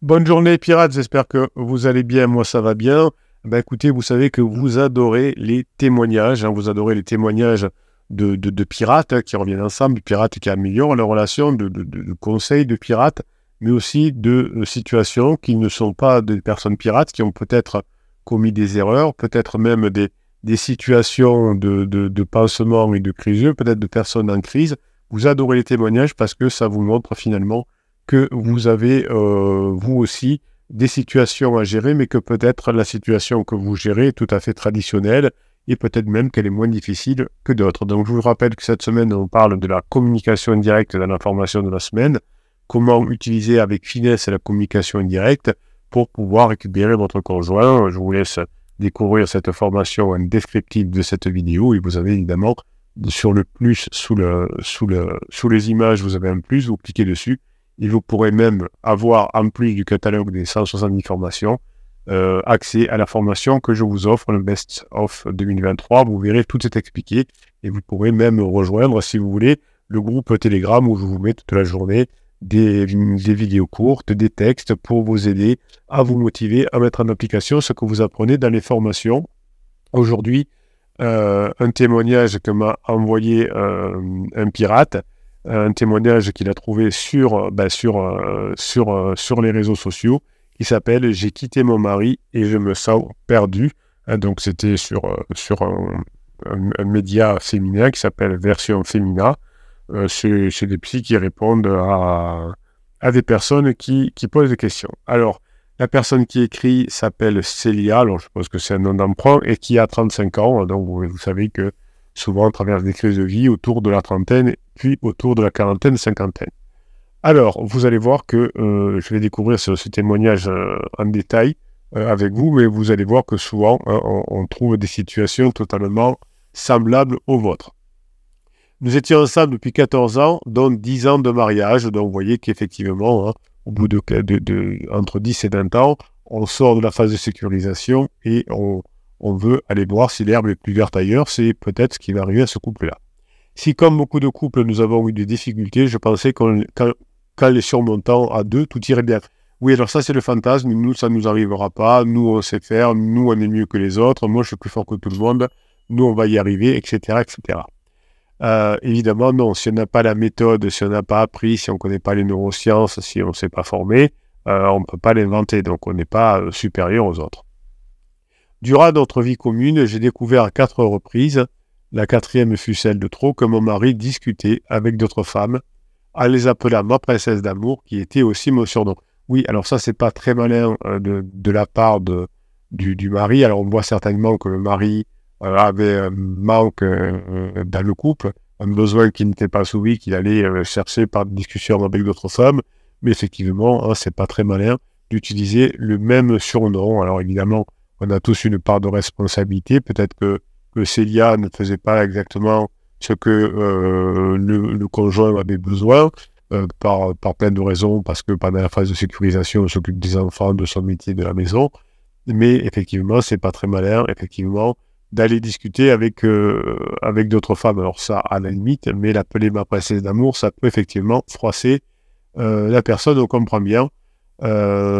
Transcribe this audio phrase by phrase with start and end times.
[0.00, 3.10] Bonne journée pirates, j'espère que vous allez bien, moi ça va bien.
[3.42, 6.50] Ben écoutez, vous savez que vous adorez les témoignages, hein.
[6.50, 7.66] vous adorez les témoignages
[8.08, 11.68] de, pirates hein, qui reviennent ensemble, de pirates qui améliorent la relation, de,
[12.20, 13.22] conseils de pirates,
[13.60, 17.82] mais aussi de euh, situations qui ne sont pas des personnes pirates, qui ont peut-être
[18.22, 20.10] commis des erreurs, peut-être même des,
[20.56, 24.76] situations de, de, pansement et de crise, peut-être de personnes en crise.
[25.10, 27.66] Vous adorez les témoignages parce que ça vous montre finalement
[28.08, 30.40] que vous avez, euh, vous aussi,
[30.70, 34.40] des situations à gérer, mais que peut-être la situation que vous gérez est tout à
[34.40, 35.30] fait traditionnelle
[35.68, 37.84] et peut-être même qu'elle est moins difficile que d'autres.
[37.84, 41.62] Donc je vous rappelle que cette semaine, on parle de la communication indirecte dans l'information
[41.62, 42.18] de la semaine,
[42.66, 45.52] comment utiliser avec finesse la communication indirecte
[45.90, 47.90] pour pouvoir récupérer votre conjoint?
[47.90, 48.40] Je vous laisse
[48.78, 52.56] découvrir cette formation en descriptif de cette vidéo et vous avez évidemment
[53.08, 56.78] sur le plus sous, le, sous, le, sous les images, vous avez un plus, vous
[56.78, 57.38] cliquez dessus
[57.80, 61.58] et vous pourrez même avoir, en plus du catalogue des 170 formations,
[62.08, 66.04] euh, accès à la formation que je vous offre, le Best of 2023.
[66.04, 67.26] Vous verrez, tout est expliqué
[67.62, 71.34] et vous pourrez même rejoindre, si vous voulez, le groupe Telegram où je vous mets
[71.34, 72.06] toute la journée
[72.40, 77.60] des, vidéos courtes, des textes pour vous aider à vous motiver à mettre en application
[77.60, 79.28] ce que vous apprenez dans les formations.
[79.92, 80.48] Aujourd'hui,
[81.00, 84.00] euh, un témoignage que m'a envoyé euh,
[84.34, 84.98] un pirate,
[85.44, 88.20] un témoignage qu'il a trouvé sur, ben, sur,
[88.56, 90.20] sur, sur les réseaux sociaux
[90.58, 93.72] qui s'appelle J'ai quitté mon mari et je me sens perdu.
[94.16, 96.04] Donc c'était sur, euh, sur un,
[96.84, 99.36] média féminin qui s'appelle Version Femina.
[99.90, 102.54] Euh, c'est des psys qui répondent à,
[103.00, 104.90] à des personnes qui, qui, posent des questions.
[105.06, 105.40] Alors,
[105.78, 109.56] la personne qui écrit s'appelle Célia, alors je suppose que c'est un nom d'emprunt, et
[109.56, 110.66] qui a 35 ans.
[110.66, 111.72] Donc vous, vous, savez que
[112.14, 115.50] souvent on traverse des crises de vie autour de la trentaine, puis autour de la
[115.50, 116.50] quarantaine, cinquantaine.
[117.22, 121.56] Alors, vous allez voir que euh, je vais découvrir ce, témoignage euh, en détail
[121.96, 126.16] euh, avec vous, mais vous allez voir que souvent, hein, on, trouve des situations totalement
[126.52, 127.74] semblables aux vôtres.
[128.80, 133.28] Nous étions ensemble depuis 14 ans, dont 10 ans de mariage, donc vous voyez qu'effectivement,
[133.28, 133.32] hein,
[133.66, 134.00] au bout de,
[134.92, 138.82] entre 10 et 20 ans, on sort de la phase de sécurisation et on,
[139.20, 142.42] veut aller voir si l'herbe est plus verte ailleurs, c'est peut-être ce qui va arriver
[142.42, 142.96] à ce couple-là.
[143.58, 148.28] Si, comme beaucoup de couples, nous avons eu des difficultés, je pensais quand les surmontants
[148.28, 149.18] à deux, tout irait bien.
[149.60, 150.70] Oui, alors ça, c'est le fantasme.
[150.70, 152.04] Nous, ça ne nous arrivera pas.
[152.04, 152.94] Nous, on sait faire.
[152.94, 154.28] Nous, on est mieux que les autres.
[154.28, 155.48] Moi, je suis plus fort que tout le monde.
[155.90, 157.20] Nous, on va y arriver, etc.
[157.20, 157.58] etc.
[158.44, 159.54] Euh, évidemment, non.
[159.54, 161.98] Si on n'a pas la méthode, si on n'a pas appris, si on ne connaît
[161.98, 164.14] pas les neurosciences, si on ne s'est pas formé,
[164.46, 165.62] euh, on ne peut pas l'inventer.
[165.62, 167.44] Donc, on n'est pas euh, supérieur aux autres.
[168.62, 171.44] Durant notre vie commune, j'ai découvert à quatre reprises,
[171.92, 175.60] la quatrième fut celle de trop, que mon mari discutait avec d'autres femmes
[176.14, 178.96] à les appeler ma princesse d'amour, qui était aussi mon surnom.
[179.28, 183.44] Oui, alors ça, c'est pas très malin euh, de, la part du, mari.
[183.44, 185.06] Alors, on voit certainement que le mari
[185.42, 190.14] euh, avait un manque euh, dans le couple, un besoin qui n'était pas soumis, qu'il
[190.14, 192.60] allait chercher par discussion avec d'autres femmes.
[193.02, 194.76] Mais effectivement, hein, c'est pas très malin
[195.10, 197.02] d'utiliser le même surnom.
[197.02, 197.66] Alors, évidemment,
[198.00, 199.80] on a tous une part de responsabilité.
[199.80, 200.40] Peut-être que
[200.84, 206.10] Célia ne faisait pas exactement ce que euh, le, conjoint avait besoin,
[206.52, 210.16] euh, par, plein de raisons, parce que pendant la phase de sécurisation, on s'occupe des
[210.16, 211.70] enfants, de son métier, de la maison.
[212.26, 214.76] Mais effectivement, c'est pas très malin, effectivement,
[215.12, 217.78] d'aller discuter avec, euh, avec d'autres femmes.
[217.78, 221.80] Alors ça, à la limite, mais l'appeler ma princesse d'amour, ça peut effectivement froisser
[222.36, 223.88] la personne, on comprend bien.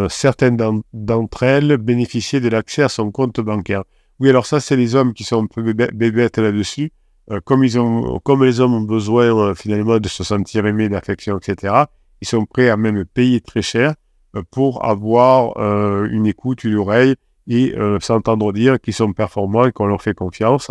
[0.09, 0.57] certaines
[0.93, 3.85] d'entre elles bénéficiaient de l'accès à son compte bancaire.
[4.21, 6.93] Oui, alors ça, c'est les hommes qui sont un peu bébêtes là-dessus.
[7.31, 10.89] Euh, comme, ils ont, comme les hommes ont besoin euh, finalement de se sentir aimés,
[10.89, 11.85] d'affection, etc.,
[12.21, 13.95] ils sont prêts à même payer très cher
[14.35, 15.57] euh, pour avoir
[16.11, 17.15] une écoute, une oreille
[17.51, 20.71] et s'entendre dire qu'ils sont performants et qu'on leur fait confiance.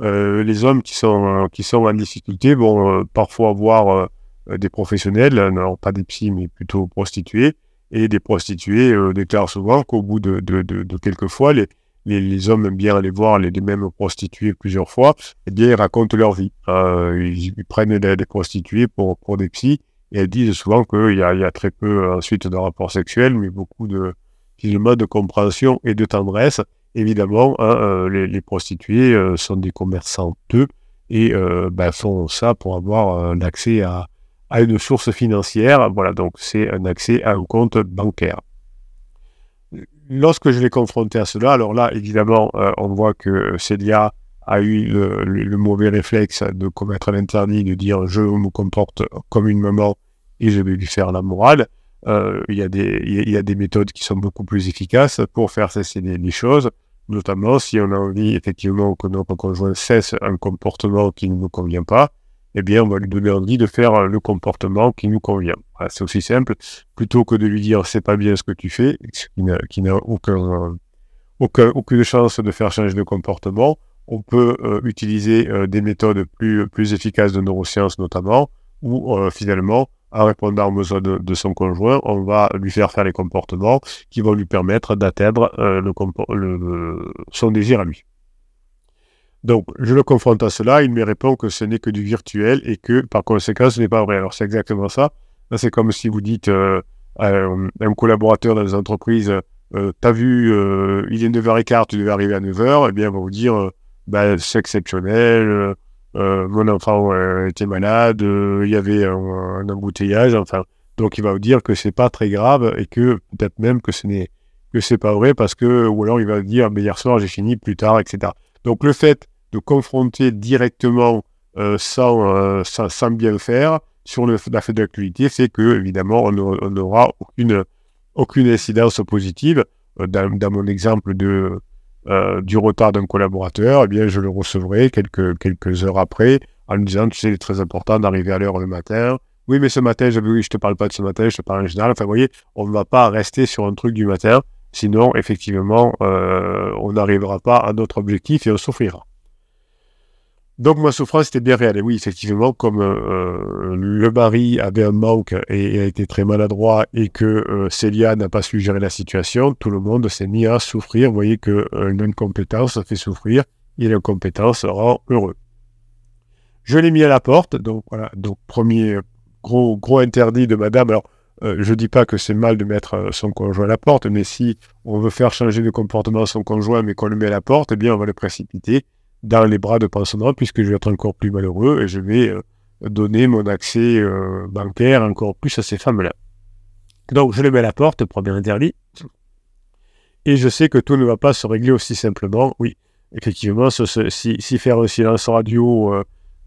[0.00, 4.08] les hommes qui sont, en difficulté vont parfois avoir
[4.48, 7.54] des professionnels, non pas des psys, mais plutôt prostituées,
[7.92, 11.68] et des prostituées déclarent souvent qu'au bout de, quelques fois, les,
[12.06, 15.14] les, hommes aiment bien aller voir les, mêmes prostituées plusieurs fois,
[15.46, 16.52] eh bien, ils racontent leur vie.
[16.68, 19.80] Euh, ils, prennent des, prostituées pour, des psys,
[20.12, 23.50] et elles disent souvent qu'il y, a, très peu euh, ensuite de rapports sexuels, mais
[23.50, 24.14] beaucoup de,
[24.62, 26.60] de compréhension et de tendresse.
[26.94, 30.66] Évidemment, hein, euh, les, prostituées sont des commerçants d'eux
[31.08, 31.32] et
[31.72, 34.06] ben, font ça pour avoir un accès à,
[34.48, 35.90] à une source financière.
[35.90, 38.40] Voilà, donc c'est un accès à un compte bancaire
[40.08, 44.12] lorsque je l'ai confronté à cela, alors là, évidemment, euh, on voit que Célia
[44.46, 49.60] a eu le, mauvais réflexe de commettre l'interdit, de dire je me comporte comme une
[49.60, 49.96] maman
[50.40, 51.68] et je vais lui faire la morale.
[52.06, 55.70] il, y a des, y a des méthodes qui sont beaucoup plus efficaces pour faire
[55.70, 56.70] cesser les, choses,
[57.08, 61.50] notamment si on a envie effectivement que notre conjoint cesse un comportement qui ne nous
[61.50, 62.10] convient pas,
[62.54, 65.54] eh bien, on va lui donner envie de faire le comportement qui nous convient.
[65.88, 66.54] C'est aussi simple,
[66.96, 68.98] plutôt que de lui dire c'est pas bien ce que tu fais,
[69.68, 70.76] qui n'a aucun,
[71.40, 73.78] aucun, aucune chance de faire changer de comportement.
[74.06, 78.50] On peut euh, utiliser euh, des méthodes plus, plus efficaces de neurosciences notamment,
[78.82, 83.04] où euh, finalement, en répondant aux besoins de, son conjoint, on va lui faire faire
[83.04, 83.80] les comportements
[84.10, 88.04] qui vont lui permettre d'atteindre le, son désir à lui.
[89.44, 92.60] Donc, je le confronte à cela, il me répond que ce n'est que du virtuel
[92.64, 94.16] et que, par conséquent, ce n'est pas vrai.
[94.16, 95.12] Alors, c'est exactement ça.
[95.56, 96.48] C'est comme si vous dites
[97.18, 99.32] à un collaborateur dans les entreprises,
[99.74, 103.12] euh, t'as vu, euh, il est 9h15, tu devais arriver à 9h, eh bien, on
[103.12, 103.70] va vous dire, euh,
[104.08, 105.74] bah, c'est exceptionnel,
[106.14, 107.12] mon enfant
[107.46, 110.64] était malade, il y avait un, embouteillage, enfin.
[110.96, 113.90] Donc, il va vous dire que c'est pas très grave et que peut-être même que
[113.90, 114.28] ce n'est
[114.72, 117.26] que c'est pas vrai parce que, ou alors il va dire, mais hier soir, j'ai
[117.26, 118.32] fini plus tard, etc.
[118.64, 121.24] Donc, le fait de confronter directement
[121.78, 126.32] sans, sans, bien le faire sur le, la fait d'actualité fait que, évidemment, on
[126.70, 127.64] n'aura aucune
[128.14, 129.64] aucune incidence positive.
[130.00, 131.14] Euh, dans, mon exemple
[132.06, 136.84] euh, du retard d'un collaborateur, eh bien, je le recevrai quelques, heures après en me
[136.84, 139.18] disant, tu sais, c'est très important d'arriver à l'heure le matin.
[139.48, 141.42] Oui, mais ce matin, je, oui, je te parle pas de ce matin, je te
[141.42, 141.90] parle en général.
[141.90, 144.42] Enfin, vous voyez, on ne va pas rester sur un truc du matin.
[144.72, 149.04] Sinon, effectivement, euh, on n'arrivera pas à notre objectif et on souffrira.
[150.60, 151.78] Donc ma souffrance était bien réelle.
[151.78, 156.26] Et oui, effectivement, comme euh, euh, le mari avait un manque et, a été très
[156.26, 160.46] maladroit et que euh, Célia n'a pas su la situation, tout le monde s'est mis
[160.46, 161.08] à souffrir.
[161.08, 163.44] Vous voyez que l'incompétence fait souffrir
[163.78, 165.34] et l'incompétence rend heureux.
[166.62, 168.98] Je l'ai mis à la porte, donc voilà, donc premier
[169.42, 170.90] gros gros interdit de madame.
[170.90, 171.08] Alors
[171.40, 174.58] je dis pas que c'est mal de mettre son conjoint à la porte, mais si
[174.84, 177.72] on veut faire changer de comportement son conjoint mais qu'on le met à la porte,
[177.72, 178.84] eh bien on va le précipiter
[179.22, 182.28] dans les bras de personne puisque je vais être encore plus malheureux et je vais
[182.28, 182.40] euh,
[182.82, 186.12] donner mon accès euh, bancaire encore plus à ces femmes-là.
[187.12, 188.74] Donc je le mets à la porte, premier interdit.
[190.24, 192.54] Et je sais que tout ne va pas se régler aussi simplement.
[192.58, 192.76] Oui,
[193.12, 195.94] effectivement, si, faire un silence radio,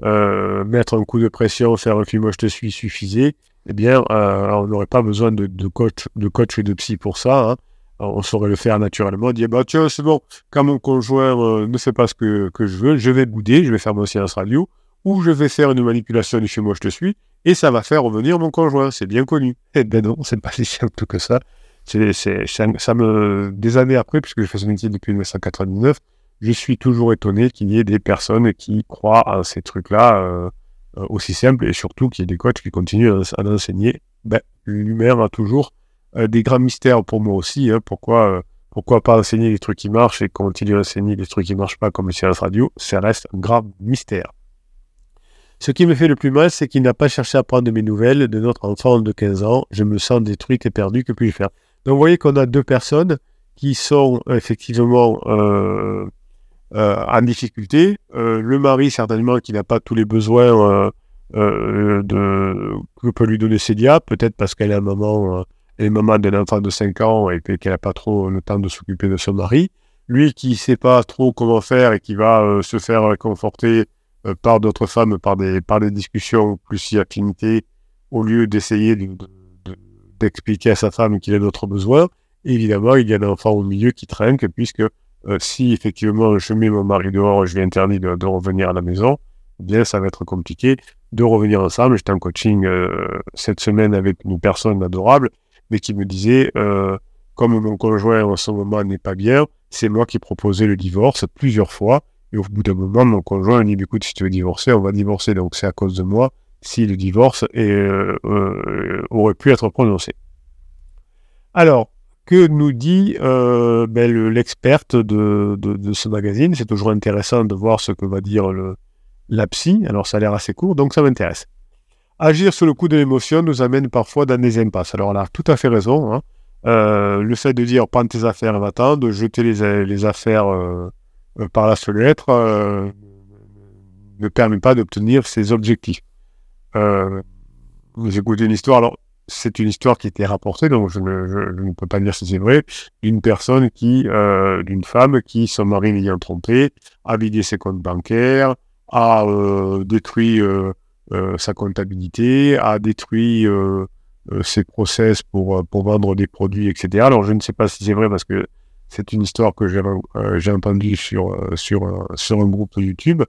[0.04, 3.36] euh, mettre un coup de pression, faire un film je te suis suffisait,
[3.68, 7.52] eh bien, on n'aurait pas besoin de, coach, de coach et de psy pour ça.
[7.52, 7.56] Hein
[8.00, 11.78] on saurait le faire naturellement, dire bah tiens c'est bon, quand mon conjoint euh, ne
[11.78, 14.68] fait pas ce que, je veux, je vais bouder, je vais faire mon silence radio,
[15.06, 17.84] ou je vais faire une manipulation de chez moi je te suis, et ça va
[17.84, 19.56] faire revenir mon conjoint, c'est bien connu.
[19.75, 21.40] Eh ben non, c'est pas si simple que ça.
[21.86, 25.98] C'est, ça, me, des années après, puisque je fais ce métier depuis 1999,
[26.39, 30.50] je suis toujours étonné qu'il y ait des personnes qui croient à ces trucs-là euh,
[30.96, 34.01] aussi simples, et surtout qu'il y ait des coachs qui continuent à, à enseigner.
[34.24, 35.74] Ben, l'humain a toujours
[36.15, 37.71] des grands mystères pour moi aussi.
[37.71, 37.80] Hein.
[37.83, 41.45] pourquoi, euh, pourquoi pas enseigner les trucs qui marchent et continuer à enseigner les trucs
[41.45, 44.31] qui marchent pas comme le silence radio Ça reste un grand mystère.
[45.60, 47.81] Ce qui me fait le plus mal, c'est qu'il n'a pas cherché à prendre mes
[47.81, 49.65] nouvelles de notre enfant de 15 ans.
[49.71, 51.04] Je me sens détruite et perdue.
[51.04, 51.50] Que puis-je faire?
[51.86, 53.18] Donc vous voyez qu'on a deux personnes
[53.56, 56.06] qui sont effectivement euh,
[56.74, 57.98] en difficulté.
[58.13, 60.92] le mari, certainement, qui n'a pas tous les besoins
[61.31, 65.45] que peut lui donner Célia, peut-être parce qu'elle est un moment
[65.80, 68.70] et maman d'un enfant de 5 ans et qu'elle n'a pas trop le temps de
[68.70, 69.72] s'occuper de son mari.
[70.08, 73.86] Lui qui ne sait pas trop comment faire et qui va euh, se faire conforter
[74.25, 76.98] euh, par d'autres femmes, par des, par des discussions plus si
[78.12, 78.96] au lieu d'essayer
[80.20, 82.10] d'expliquer à sa femme qu'il a d'autres besoins.
[82.46, 86.53] évidemment, il y a un enfant au milieu qui trinque, puisque euh, si effectivement je
[86.53, 89.18] mets mon mari dehors et je lui interdis de, revenir à la maison,
[89.60, 90.75] eh bien ça va être compliqué
[91.12, 91.98] de revenir ensemble.
[91.98, 92.68] J'étais en coaching
[93.34, 95.30] cette semaine avec une personne adorable
[95.80, 96.98] qui me disait, euh,
[97.36, 101.25] comme mon conjoint en ce moment n'est pas bien, c'est moi qui proposais le divorce
[101.34, 102.03] plusieurs fois.
[102.32, 104.82] Et au bout d'un moment, mon conjoint a dit, écoute, si tu veux divorcer, on
[104.82, 105.34] va divorcer.
[105.34, 110.13] Donc c'est à cause de moi si le divorce euh, euh, aurait pu être prononcé.
[111.53, 111.92] Alors,
[112.25, 115.58] que nous dit ben, l'experte de,
[115.94, 116.56] ce magazine?
[116.56, 118.77] C'est toujours intéressant de voir ce que va dire le,
[119.30, 119.84] la psy.
[119.88, 121.48] Alors ça a l'air assez court, donc ça m'intéresse.
[122.25, 124.96] Agir sous le coup de l'émotion nous amène parfois dans des impasses.
[124.96, 126.13] Alors, elle a tout à fait raison.
[126.13, 126.22] Hein.
[126.65, 130.89] Euh, le fait de dire prends tes affaires va-t'en, de jeter les, affaires euh,
[131.42, 132.32] euh, par la fenêtre
[134.20, 136.00] ne permet pas d'obtenir ses objectifs.
[136.74, 141.88] vous écoutez une histoire, alors c'est une histoire qui était rapportée, donc je ne, peux
[141.88, 142.63] pas dire si c'est vrai,
[143.01, 146.70] d'une personne qui, d'une femme qui, son mari l'ayant trompé,
[147.03, 148.56] a vidé ses comptes bancaires,
[148.94, 149.25] a
[149.84, 150.72] détruit euh,
[151.38, 153.48] sa comptabilité, a détruit
[154.32, 157.05] euh, ses process pour, pour vendre des produits, etc.
[157.05, 158.48] Alors, je ne sais pas si c'est vrai parce que
[158.88, 159.82] c'est une histoire que j'ai
[160.15, 163.24] euh, entendue sur, sur, sur un groupe YouTube.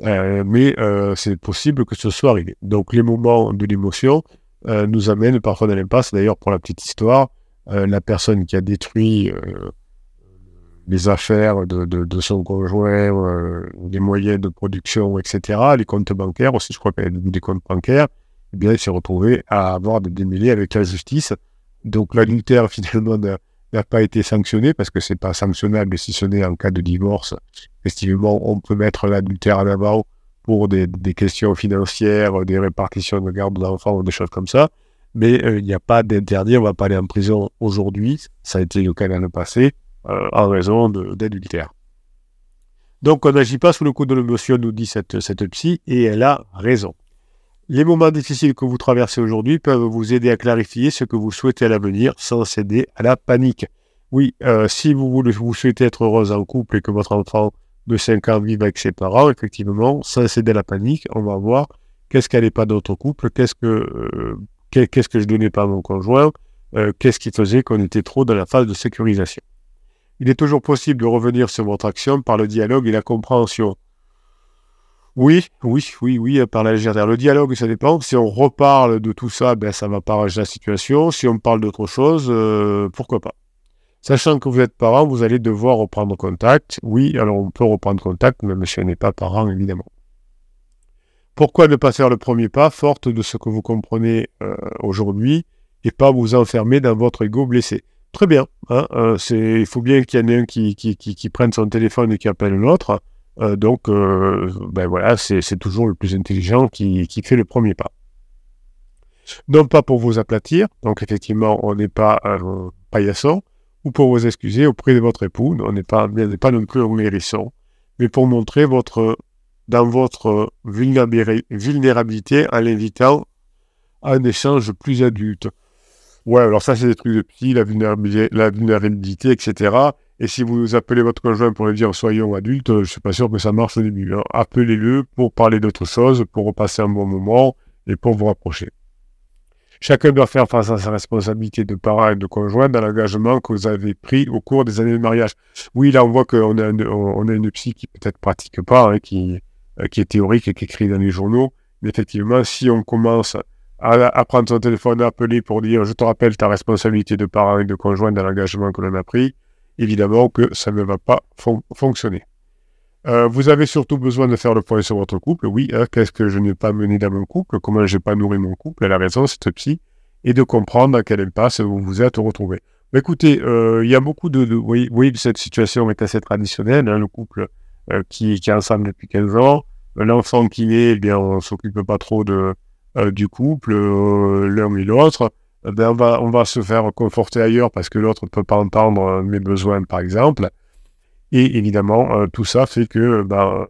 [0.00, 0.74] mais
[1.16, 2.56] c'est possible que ce soit arrivé.
[2.62, 4.22] Donc, les moments de l'émotion
[4.66, 6.12] nous amènent parfois dans l'impasse.
[6.12, 7.30] D'ailleurs, pour la petite histoire,
[7.66, 9.32] la personne qui a détruit
[10.90, 16.72] les affaires de, son conjoint, euh, les moyens de production, etc., les comptes bancaires aussi,
[16.72, 18.08] je crois qu'il y a des comptes bancaires,
[18.52, 21.32] eh bien, il s'est retrouvé à avoir des démêlés avec la justice.
[21.84, 26.44] Donc l'adultère, finalement, n'a pas été sanctionné parce que c'est pas sanctionnable si ce n'est
[26.44, 27.36] en cas de divorce.
[27.84, 30.04] Effectivement, on peut mettre l'adultère en avant
[30.42, 34.70] pour des, questions financières, des répartitions de garde d'enfants ou des choses comme ça.
[35.14, 38.20] Mais euh, il n'y a pas d'interdit, on ne va pas aller en prison aujourd'hui.
[38.42, 39.72] Ça a été le cas dans le passé.
[40.08, 41.74] Euh, en raison d'adultère.
[43.02, 46.04] Donc on n'agit pas sous le coup de l'émotion, nous dit cette, cette psy, et
[46.04, 46.94] elle a raison.
[47.68, 51.30] Les moments difficiles que vous traversez aujourd'hui peuvent vous aider à clarifier ce que vous
[51.30, 53.66] souhaitez à l'avenir sans céder à la panique.
[54.10, 57.52] Oui, euh, si vous, souhaitez être heureuse en couple et que votre enfant
[57.86, 61.36] de 5 ans vive avec ses parents, effectivement, sans céder à la panique, on va
[61.36, 61.66] voir
[62.08, 64.38] qu'est-ce qu'elle n'est pas dans notre couple, qu'est-ce que, euh,
[64.70, 66.32] qu'est-ce que je donnais pas à mon conjoint,
[66.98, 69.42] qu'est-ce qui faisait qu'on était trop dans la phase de sécurisation
[70.20, 73.76] il est toujours possible de revenir sur votre action par le dialogue et la compréhension.
[75.16, 77.04] Oui, oui, oui, oui, par la légèreté.
[77.04, 78.00] Le dialogue, ça dépend.
[78.00, 81.10] Si on reparle de tout ça, ben, ça va pas la situation.
[81.10, 83.34] Si on parle d'autre chose, euh, pourquoi pas
[84.02, 86.80] Sachant que vous êtes parent, vous allez devoir reprendre contact.
[86.82, 89.86] Oui, alors on peut reprendre contact, même si on n'est pas parent, évidemment.
[91.34, 95.44] Pourquoi ne pas faire le premier pas, forte de ce que vous comprenez euh, aujourd'hui,
[95.84, 97.84] et pas vous enfermer dans votre ego blessé?
[98.12, 98.46] Très bien.
[98.68, 102.18] Hein, euh, il faut bien qu'il y en ait un qui, prenne son téléphone et
[102.18, 103.02] qui appelle l'autre.
[103.40, 107.92] Euh, donc, euh, ben voilà, c'est toujours le plus intelligent qui, fait le premier pas.
[109.46, 113.42] Non pas pour vous aplatir, donc effectivement, on n'est pas un paillasson,
[113.84, 116.08] ou pour vous excuser auprès de votre époux, on n'est pas,
[116.40, 117.52] pas non plus un hérisson,
[118.00, 119.16] mais pour montrer votre,
[119.68, 123.24] dans votre vulnérabilité en l'invitant
[124.02, 125.48] à un échange plus adulte.
[126.30, 129.76] Ouais, alors ça, c'est des trucs de psy, la vulnérabilité, etc.
[130.20, 133.10] Et si vous appelez votre conjoint pour lui dire soyons adultes, je ne suis pas
[133.10, 134.14] sûr que ça marche au début.
[134.14, 134.22] Hein.
[134.32, 137.56] Appelez-le pour parler d'autre chose, pour repasser un bon moment
[137.88, 138.68] et pour vous rapprocher.
[139.80, 143.52] Chacun doit faire face à sa responsabilité de parent et de conjoint dans l'engagement que
[143.52, 145.32] vous avez pris au cours des années de mariage.
[145.74, 150.00] Oui, là, on voit qu'on a, une psy qui peut-être pratique pas, hein, euh, qui
[150.00, 151.52] est théorique et qui écrit dans les journaux.
[151.82, 153.36] Mais effectivement, si on commence
[153.80, 157.58] à, prendre son téléphone, à appeler pour dire je te rappelle ta responsabilité de parent
[157.58, 159.34] et de conjoint dans l'engagement que l'on a pris,
[159.78, 161.20] évidemment que ça ne va pas
[161.74, 162.24] fonctionner.
[163.06, 165.46] Euh, vous avez surtout besoin de faire le point sur votre couple.
[165.46, 167.58] Oui, hein, qu'est-ce que je n'ai pas mené dans mon couple?
[167.60, 168.84] Comment je n'ai pas nourri mon couple?
[168.84, 169.80] Elle a raison, cette psy.
[170.22, 172.60] Et de comprendre à quel impasse vous vous êtes retrouvé.
[172.94, 174.44] Écoutez, euh, il y a beaucoup de...
[174.44, 176.88] de cette situation est assez traditionnelle.
[176.88, 177.48] Hein, le couple
[177.90, 179.64] euh, qui, est ensemble depuis 15 ans.
[179.96, 182.54] L'enfant qui naît, eh bien, on ne s'occupe pas trop de,
[182.96, 185.32] du couple, euh, l'un et l'autre,
[185.66, 188.44] eh ben on, va, on va se faire conforter ailleurs parce que l'autre ne peut
[188.44, 190.48] pas entendre euh, mes besoins, par exemple.
[191.32, 193.68] Et évidemment, tout ça fait que ben,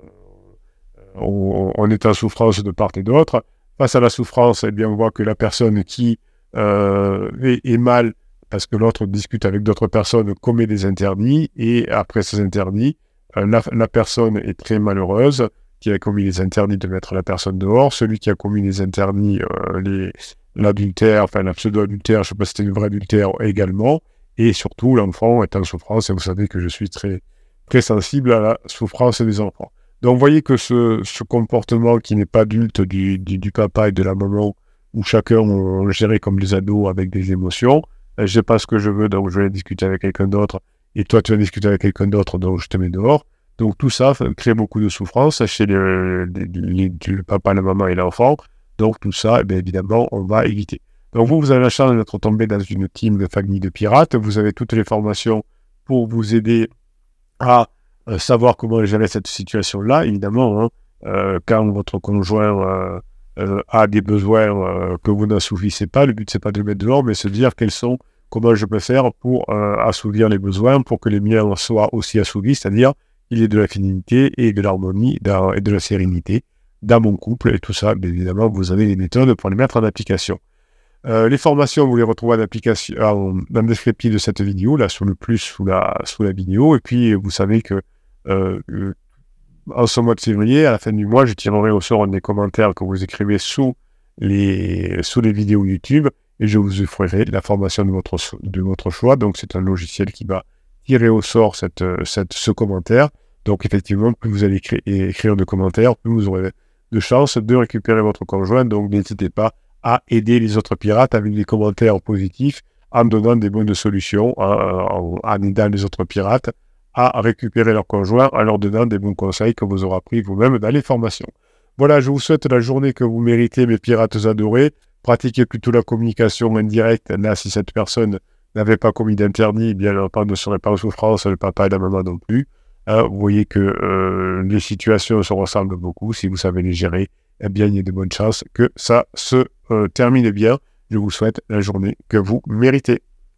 [1.15, 3.45] on, est en souffrance de part et d'autre.
[3.77, 6.19] Face à la souffrance, eh bien, on voit que la personne qui
[6.55, 8.15] est, mal
[8.49, 12.97] parce que l'autre discute avec d'autres personnes commet des interdits et après ces interdits,
[13.37, 15.51] la personne est très malheureuse
[15.81, 18.81] qui a commis les interdits de mettre la personne dehors, celui qui a commis les
[18.83, 20.11] interdits, euh,
[20.55, 24.03] l'adultère, enfin la pseudo-adultère, je ne sais pas si c'était une vraie adultère également,
[24.37, 27.23] et surtout l'enfant est en souffrance, et vous savez que je suis très,
[27.69, 29.73] très sensible à la souffrance des enfants.
[30.03, 33.93] Donc vous voyez que ce, ce comportement qui n'est pas adulte du, du, papa et
[33.93, 34.55] de la maman,
[34.93, 37.83] où chacun on, gérait comme des ados avec des émotions,
[38.19, 40.61] euh, je sais pas ce que je veux, donc je vais discuter avec quelqu'un d'autre,
[40.95, 43.25] et toi tu vas discuter avec quelqu'un d'autre, donc je te mets dehors.
[43.61, 46.27] Donc tout ça crée beaucoup de souffrance chez le,
[47.27, 48.39] papa, la maman et l'enfant.
[48.79, 50.81] Donc tout ça, eh évidemment, on va éviter.
[51.13, 54.15] Donc vous, vous avez la chance d'être tombé dans une team de famille de pirates.
[54.15, 55.45] Vous avez toutes les formations
[55.85, 56.71] pour vous aider
[57.39, 57.69] à
[58.09, 60.07] euh, savoir comment gérer cette situation-là.
[60.07, 60.69] Évidemment, hein.
[61.05, 63.03] euh, quand votre conjoint
[63.37, 66.79] euh, a des besoins que vous n'assouvissez pas, le but c'est pas de le mettre
[66.79, 67.99] dehors, mais se dire quels sont,
[68.31, 72.55] comment je peux faire pour assouvir les besoins, pour que les miens soient aussi assouvis,
[72.55, 72.95] c'est-à-dire
[73.31, 76.45] il y ait de la finalité et de l'harmonie et de la sérénité
[76.83, 77.55] dans mon couple.
[77.55, 80.39] Et tout ça, bien évidemment, vous avez les méthodes pour les mettre en application.
[81.07, 82.95] Euh, les formations, vous les retrouvez en application,
[83.49, 86.77] dans le descriptif de cette vidéo, là, sur le plus sous la, sous la vidéo.
[86.77, 87.81] Et puis, vous savez que
[88.29, 88.61] euh,
[89.75, 92.09] en ce mois de février, à la fin du mois, je tirerai au sort un
[92.09, 93.75] des commentaires que vous écrivez sous
[94.19, 96.09] les, sous les vidéos YouTube.
[96.39, 99.17] et je vous offrirai la formation de votre, de votre choix.
[99.17, 100.45] Donc, c'est un logiciel qui va
[100.85, 103.09] tirer au sort cette, cette, ce commentaire.
[103.45, 106.51] Donc, effectivement, plus vous allez écrire, de commentaires, plus vous aurez
[106.93, 108.65] de chances de récupérer votre conjoint.
[108.65, 113.51] Donc, n'hésitez pas à aider les autres pirates avec des commentaires positifs, en donnant des
[113.51, 116.51] bonnes solutions, en, aidant les autres pirates
[116.93, 120.59] à récupérer leur conjoint, en leur donnant des bons conseils que vous aurez appris vous-même
[120.59, 121.29] dans les formations.
[121.79, 124.73] Voilà, je vous souhaite la journée que vous méritez, mes pirates adorés.
[125.03, 127.11] Pratiquez plutôt la communication indirecte.
[127.11, 128.19] Là, si cette personne
[128.55, 131.79] n'avait pas commis d'interdit, bien l'enfant ne serait pas en souffrance, le papa et la
[131.79, 132.49] maman non plus.
[132.87, 136.13] Hein, vous voyez que euh, les situations se ressemblent beaucoup.
[136.13, 137.09] Si vous savez les gérer,
[137.41, 140.59] eh bien, il y a de bonnes chances que ça se euh, termine bien.
[140.91, 143.03] Je vous souhaite la journée que vous méritez.